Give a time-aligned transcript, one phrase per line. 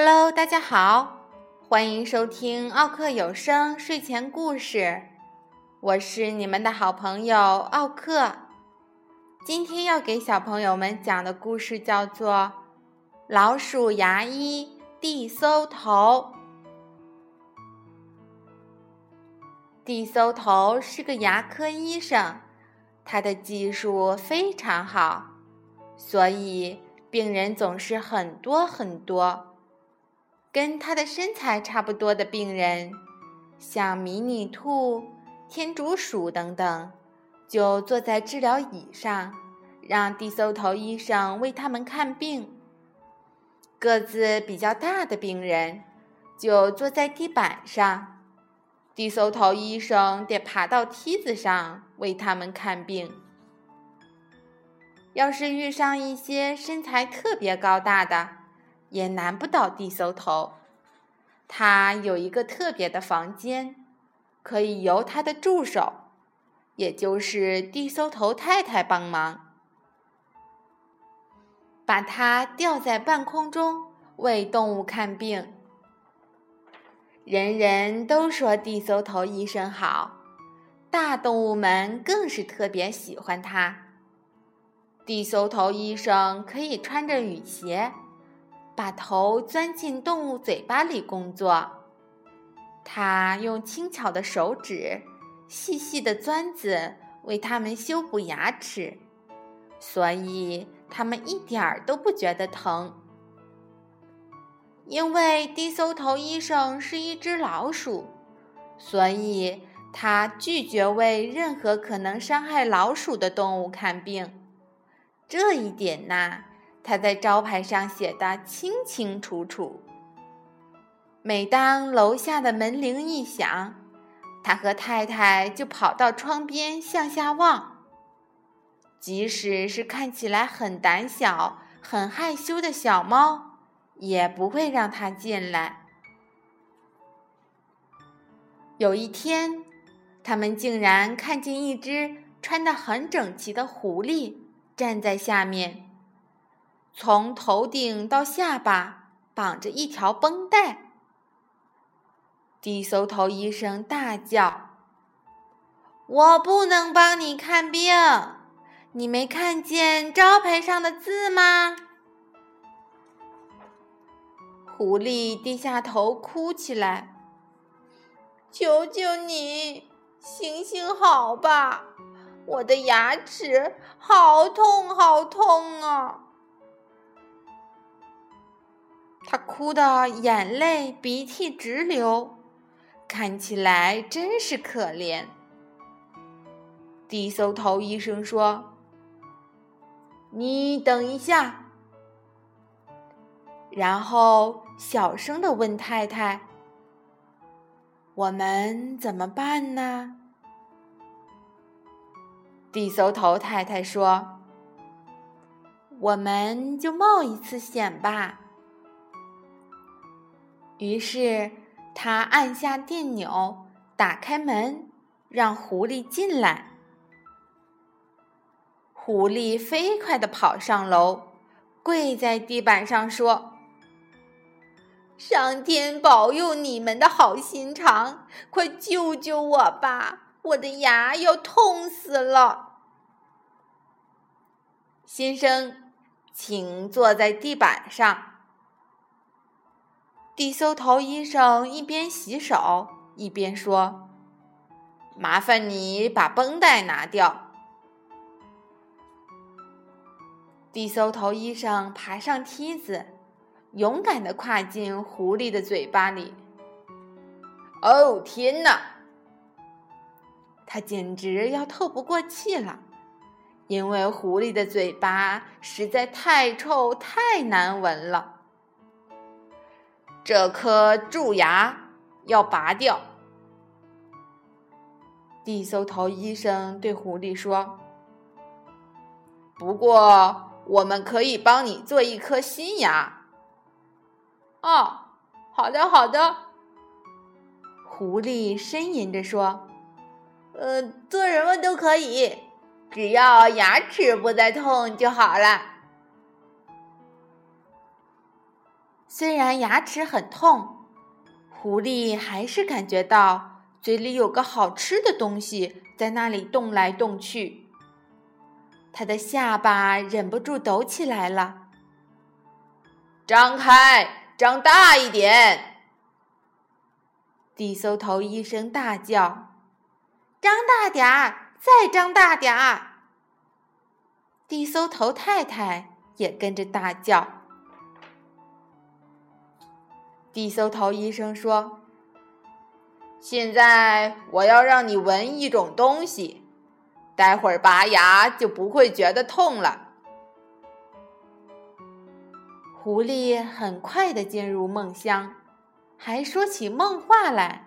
[0.00, 1.26] Hello，大家好，
[1.68, 5.02] 欢迎收听奥克有声睡前故事，
[5.80, 8.30] 我是你们的好朋友奥克。
[9.44, 12.32] 今天要给小朋友们讲的故事叫做
[13.26, 16.32] 《老鼠牙医地搜头》。
[19.84, 22.36] 地搜头是个牙科医生，
[23.04, 25.24] 他的技术非常好，
[25.96, 26.78] 所以
[27.10, 29.47] 病人总是很多很多。
[30.58, 32.92] 跟他的身材差不多的病人，
[33.60, 35.04] 像迷你兔、
[35.48, 36.90] 天竺鼠等等，
[37.46, 39.32] 就坐在治疗椅上，
[39.80, 42.50] 让地搜头医生为他们看病。
[43.78, 45.84] 个子比较大的病人，
[46.36, 48.18] 就坐在地板上，
[48.96, 53.12] 地搜头医生得爬到梯子上为他们看病。
[55.12, 58.37] 要是遇上一些身材特别高大的，
[58.90, 60.54] 也难不倒地搜头，
[61.46, 63.74] 他有一个特别的房间，
[64.42, 65.92] 可以由他的助手，
[66.76, 69.40] 也就是地搜头太太帮忙，
[71.84, 75.52] 把他吊在半空中为动物看病。
[77.24, 80.16] 人人都说地搜头医生好，
[80.90, 83.84] 大动物们更是特别喜欢他。
[85.04, 87.92] 地搜头医生可以穿着雨鞋。
[88.78, 91.68] 把头钻进动物嘴巴里工作，
[92.84, 95.02] 他用轻巧的手指、
[95.48, 98.96] 细细的钻子为它们修补牙齿，
[99.80, 102.94] 所以它们一点儿都不觉得疼。
[104.86, 108.06] 因为低搜头医生是一只老鼠，
[108.78, 114.32] 所以他拒绝为任何可能伤害老鼠的动物看病。
[115.26, 116.44] 这一点呐。
[116.88, 119.82] 他在招牌上写的清清楚楚。
[121.20, 123.74] 每当楼下的门铃一响，
[124.42, 127.84] 他和太太就跑到窗边向下望。
[128.98, 133.58] 即使是看起来很胆小、很害羞的小猫，
[133.96, 135.84] 也不会让他进来。
[138.78, 139.62] 有一天，
[140.24, 144.36] 他们竟然看见一只穿得很整齐的狐狸
[144.74, 145.87] 站在下面。
[147.00, 150.90] 从头顶到下巴绑着一条绷带，
[152.60, 154.70] 低搜头医生大叫
[156.08, 157.94] ：“我不能帮你看病，
[158.90, 161.76] 你没看见招牌上的字吗？”
[164.76, 167.14] 狐狸低下头哭起来
[168.50, 169.88] ：“求求你，
[170.18, 171.84] 行行好吧，
[172.44, 176.24] 我的牙齿好痛好痛啊！”
[179.58, 182.36] 哭得眼泪鼻涕直流，
[183.08, 185.24] 看起来真是可怜。
[187.08, 188.74] 低搜头医生说
[190.30, 191.64] ：“你等一下。”
[193.72, 196.42] 然后小声的问太太
[198.14, 200.14] ：“我们怎么办呢？”
[202.70, 204.38] 低搜头太太说
[205.98, 208.42] ：“我们就冒一次险吧。”
[210.78, 211.50] 于是，
[211.94, 213.66] 他按下电钮，
[213.96, 214.88] 打开门，
[215.28, 216.72] 让狐狸进来。
[218.92, 221.22] 狐狸飞快地跑上楼，
[221.82, 223.54] 跪在地板上说
[225.18, 230.34] ：“上天保佑你们的好心肠，快救救我吧！
[230.42, 232.76] 我的牙要痛死了。”
[235.04, 235.90] 先生，
[236.32, 238.37] 请坐在地板上。
[240.38, 242.86] 地搜头医生一边洗手
[243.16, 244.08] 一边说
[245.18, 247.48] ：“麻烦你把绷带拿掉。”
[250.72, 253.06] 地搜头医生爬上梯子，
[253.72, 256.32] 勇敢地跨进狐狸的嘴巴里。
[257.82, 258.80] 哦，天哪！
[260.64, 262.78] 他简直要透不过气了，
[263.66, 268.36] 因为狐狸的嘴巴实在太臭、太难闻了。
[270.28, 271.74] 这颗蛀牙
[272.26, 273.00] 要拔掉。
[275.42, 277.78] 地搜头医生对狐狸说
[279.56, 283.22] ：“不过，我们可以帮你做一颗新牙。”
[284.60, 284.98] 哦，
[285.50, 286.36] 好的，好的。
[287.86, 289.66] 狐狸呻吟着说
[290.52, 292.36] ：“呃，做什么都可以，
[292.90, 295.62] 只要牙齿不再痛就好了。”
[299.10, 300.84] 虽然牙齿很痛，
[301.50, 307.66] 狐狸还是感觉到嘴里有个好吃的东西在那里动来动去。
[308.92, 311.68] 它的下巴忍不住抖起来了。
[313.26, 315.76] 张开，张大一点！
[317.56, 319.54] 地搜头医生大叫
[320.40, 322.98] ：“张大点儿，再张大点儿！”
[324.46, 327.37] 地搜头太太也跟着大叫。
[330.38, 331.80] 地搜头医生说
[333.18, 336.44] ：“现在我要让你闻一种东西，
[337.16, 339.88] 待会儿拔牙就不会觉得痛了。”
[342.80, 345.34] 狐狸很快的进入梦乡，
[345.96, 347.66] 还说起梦话来。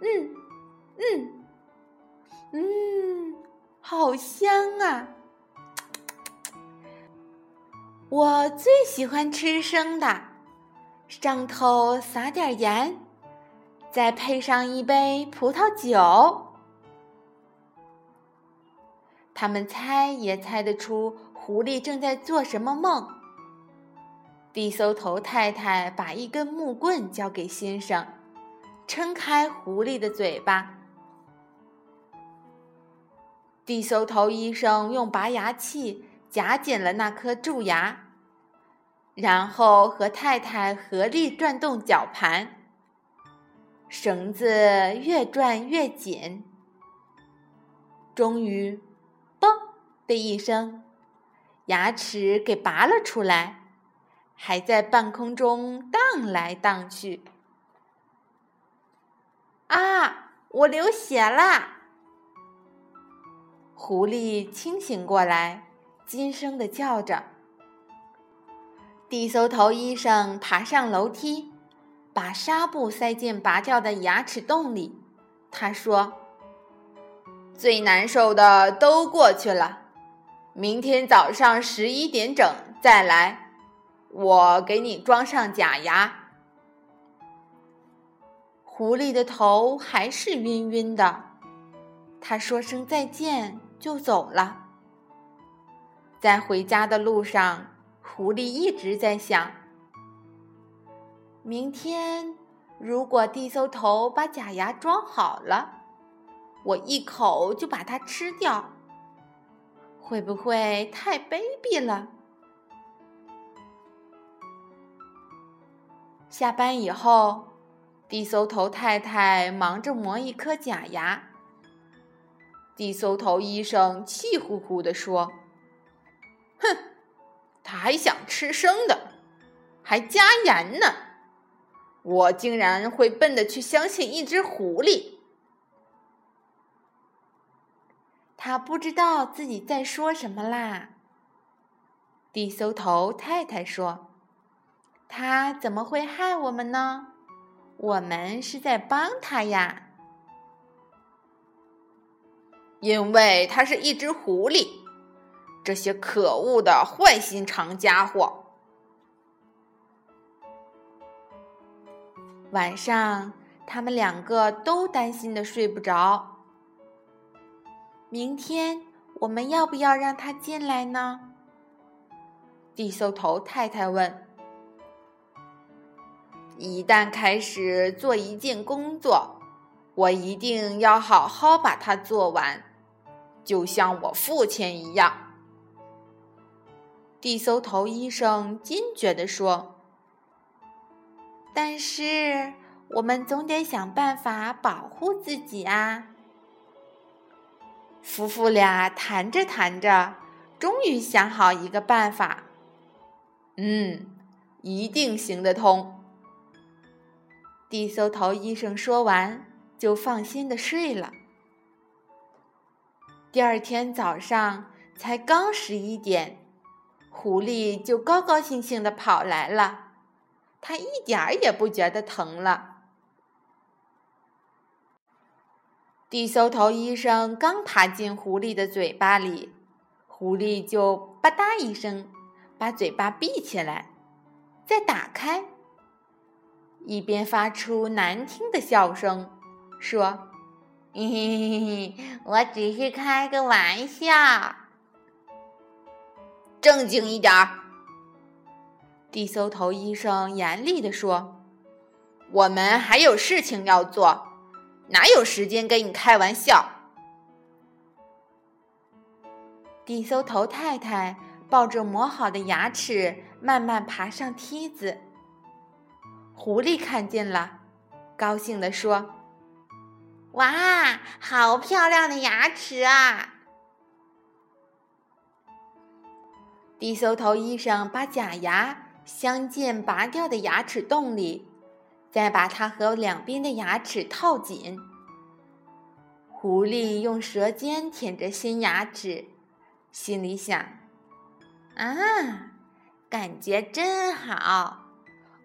[0.00, 0.34] 嗯，
[0.96, 1.44] 嗯，
[2.52, 3.34] 嗯，
[3.82, 5.08] 好香啊！
[8.08, 10.25] 我最喜欢吃生的。
[11.08, 12.98] 上头撒点盐，
[13.92, 16.46] 再配上一杯葡萄酒。
[19.32, 23.08] 他们猜也猜得出狐狸正在做什么梦。
[24.52, 28.06] 地搜头太太把一根木棍交给先生，
[28.86, 30.74] 撑开狐狸的嘴巴。
[33.64, 38.05] 地搜头医生用拔牙器夹紧了那颗蛀牙。
[39.16, 42.62] 然后和太太合力转动绞盘，
[43.88, 44.46] 绳子
[44.98, 46.44] 越转越紧。
[48.14, 48.78] 终于
[49.40, 49.48] ，“嘣”
[50.06, 50.84] 的一声，
[51.64, 53.62] 牙齿给拔了出来，
[54.34, 57.24] 还在半空中荡来荡去。
[59.68, 60.32] 啊！
[60.50, 61.78] 我流血啦！
[63.74, 65.70] 狐狸清醒过来，
[66.06, 67.24] 惊声的叫着。
[69.08, 71.52] 地搜头医生爬上楼梯，
[72.12, 75.00] 把纱布塞进拔掉的牙齿洞里。
[75.48, 76.12] 他说
[77.54, 79.78] ：“最难受的都过去了，
[80.54, 82.44] 明天早上十一点整
[82.82, 83.52] 再来，
[84.10, 86.12] 我给你装上假牙。”
[88.64, 91.22] 狐狸的头还是晕晕的，
[92.20, 94.64] 他说声再见就走了。
[96.18, 97.68] 在回家的路上。
[98.16, 99.52] 狐狸一直在想：
[101.42, 102.34] 明天
[102.78, 105.82] 如果地搜头把假牙装好了，
[106.64, 108.70] 我一口就把它吃掉，
[110.00, 112.08] 会不会太卑鄙了？
[116.30, 117.48] 下班以后，
[118.08, 121.22] 地搜头太太忙着磨一颗假牙。
[122.74, 125.30] 地搜头医生气呼呼地说
[126.58, 126.78] ：“哼！”
[127.68, 129.08] 他还想吃生的，
[129.82, 130.86] 还加盐呢！
[132.02, 135.16] 我竟然会笨的去相信一只狐狸。
[138.36, 140.90] 他不知道自己在说什么啦。
[142.32, 144.12] 地搜头太太说
[145.08, 147.08] ：“他怎么会害我们呢？
[147.78, 149.88] 我们是在帮他呀。”
[152.78, 154.85] 因为他是一只狐狸。
[155.66, 158.44] 这些可恶的坏心肠家伙！
[162.52, 163.32] 晚上，
[163.66, 166.36] 他们两个都担心的睡不着。
[168.10, 168.80] 明天
[169.14, 171.32] 我们要不要让他进来呢？
[172.76, 174.24] 地搜头太太问。
[176.58, 179.40] 一旦开始做一件工作，
[179.96, 182.62] 我一定要好好把它做完，
[183.42, 185.25] 就像我父亲一样。
[187.20, 189.80] 地搜头医生坚决地说
[191.54, 192.52] ：“但是
[192.90, 196.08] 我们总得想办法保护自己啊！”
[198.02, 200.14] 夫妇俩谈着谈着，
[200.58, 202.44] 终于想好一个办法。
[203.56, 204.06] 嗯，
[204.62, 206.00] 一定行得通。
[207.68, 209.44] 地搜头医生说完，
[209.76, 211.12] 就放心的睡了。
[213.32, 216.45] 第二天早上才刚十一点。
[217.18, 219.92] 狐狸就高高兴兴的跑来了，
[220.60, 222.76] 它一点儿也不觉得疼了。
[226.10, 229.52] 地搜头医生刚爬进狐狸的嘴巴里，
[230.06, 232.06] 狐狸就吧嗒一声
[232.58, 233.90] 把嘴巴闭起来，
[234.66, 235.46] 再打开，
[236.84, 239.30] 一边发出难听的笑声，
[239.80, 240.28] 说
[240.92, 244.12] ：“嘿嘿嘿嘿，我只是开个玩笑。”
[246.66, 247.60] 正经一点儿！
[249.12, 251.40] 地搜头医生严厉地说
[252.32, 254.26] ：“我们还有事情要做，
[254.88, 256.68] 哪有时间跟你开玩笑？”
[259.86, 261.14] 地搜头太太
[261.48, 264.98] 抱着磨好的牙齿，慢慢爬上梯子。
[266.34, 267.60] 狐狸看见了，
[268.16, 269.14] 高兴地说
[270.34, 273.34] ：“哇，好漂亮的牙齿啊！”
[276.78, 281.48] 地搜头医生把假牙镶进拔掉的牙齿洞里，
[282.10, 284.78] 再把它和两边的牙齿套紧。
[286.28, 289.24] 狐狸用舌尖舔着新牙齿，
[289.90, 290.66] 心里想
[291.76, 292.50] ：“啊，
[293.08, 294.84] 感觉真好！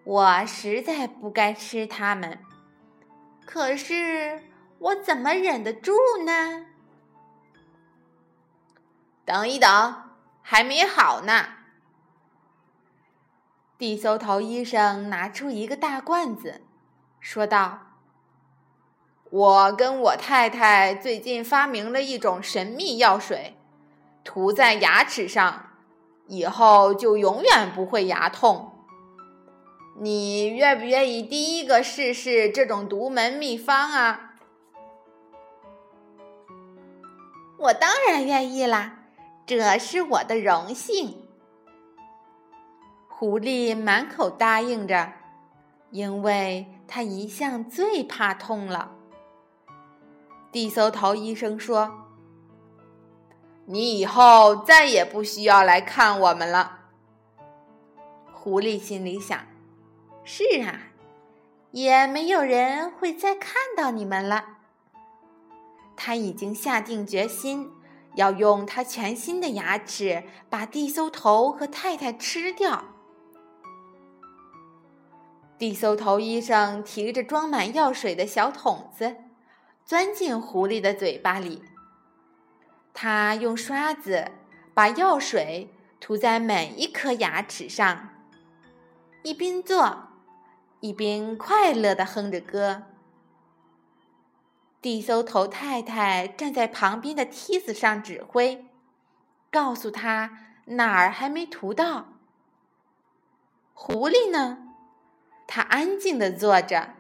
[0.04, 2.40] 我实在不该吃它们，
[3.46, 4.44] 可是
[4.80, 5.94] 我怎么忍得住
[6.26, 6.66] 呢？”
[9.24, 10.11] 等一等。
[10.42, 11.46] 还没好呢。
[13.78, 16.62] 地搜头医生拿出一个大罐子，
[17.20, 17.80] 说道
[19.32, 23.58] ：“我跟我太太最近发明了一种神秘药水，
[24.24, 25.72] 涂在牙齿上，
[26.28, 28.86] 以后就永远不会牙痛。
[29.98, 34.36] 你愿不愿意第一个试试这种独门秘方啊？”
[37.58, 39.01] 我当然愿意啦。
[39.46, 41.28] 这是我的荣幸。
[43.10, 45.12] 狐狸满口答应着，
[45.92, 48.92] 因为他一向最怕痛了。
[50.52, 52.08] 地搜头医生说
[53.66, 56.80] ：“你以后再也不需要来看我们了。”
[58.34, 59.40] 狐狸心里想
[60.26, 60.80] ：“是啊，
[61.72, 64.58] 也没有人会再看到你们了。”
[65.96, 67.72] 他已经下定决心。
[68.16, 72.86] 要用他全新的牙齿把地搜头和太太吃掉。
[75.58, 79.18] 地搜头医生提着装满药水的小桶子，
[79.86, 81.62] 钻进狐狸的嘴巴里。
[82.94, 84.32] 他用刷子
[84.74, 88.10] 把药水涂在每一颗牙齿上，
[89.24, 90.08] 一边做，
[90.80, 92.84] 一边快乐地哼着歌。
[94.82, 98.66] 地搜头太太站在旁边的梯子上指挥，
[99.52, 102.08] 告诉他哪儿还没涂到。
[103.74, 104.58] 狐狸呢？
[105.48, 106.96] 它安静的坐着，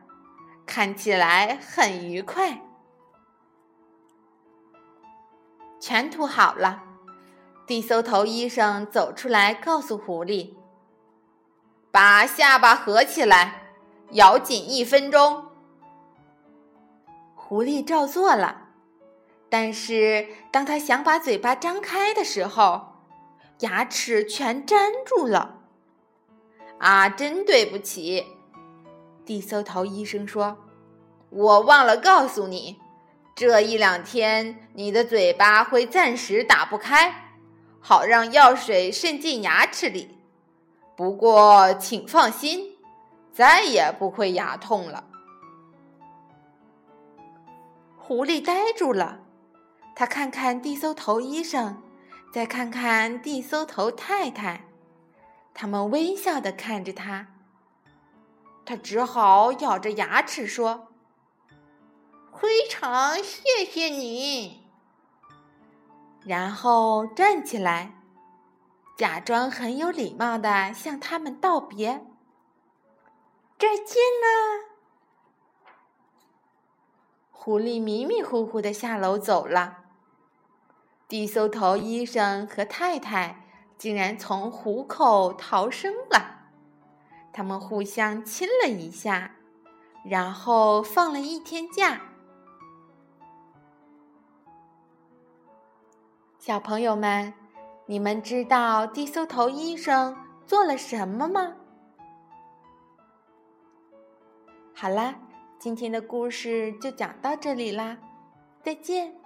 [0.66, 2.62] 看起来很愉快。
[5.80, 6.84] 全涂好了，
[7.66, 10.54] 地搜头医生走出来，告诉狐狸
[11.92, 13.74] ：“把下巴合起来，
[14.12, 15.48] 咬紧一分钟。”
[17.52, 18.70] 狐狸照做了，
[19.50, 22.94] 但是当他想把嘴巴张开的时候，
[23.60, 25.58] 牙齿全粘住了。
[26.78, 28.26] 啊，真对不起，
[29.26, 30.60] 地搜头医生说
[31.30, 32.80] ：“我忘了告诉你，
[33.36, 37.34] 这一两天你的嘴巴会暂时打不开，
[37.82, 40.18] 好让药水渗进牙齿里。
[40.96, 42.78] 不过请放心，
[43.34, 45.04] 再也不会牙痛了。”
[48.12, 49.22] 狐狸呆住了，
[49.96, 51.82] 他看看地搜头医生，
[52.34, 54.66] 再看看地搜头太太，
[55.54, 57.28] 他们微笑的看着他。
[58.66, 60.90] 他只好咬着牙齿说
[62.38, 64.68] ：“非常谢谢你。”
[66.28, 67.94] 然后站起来，
[68.98, 72.06] 假装很有礼貌的向他们道别
[73.58, 74.71] ：“再见了。”
[77.44, 79.80] 狐狸迷迷糊糊的下楼走了。
[81.08, 83.48] 地搜头医生和太太
[83.80, 86.52] 竟然从虎口逃生了，
[87.34, 89.32] 他们互相亲了一下，
[90.06, 92.00] 然后放了一天假。
[96.38, 97.34] 小朋友们，
[97.88, 101.56] 你们知道地搜头医生做了什么吗？
[104.76, 105.16] 好啦。
[105.62, 107.96] 今天的故事就讲到这里啦，
[108.64, 109.21] 再见。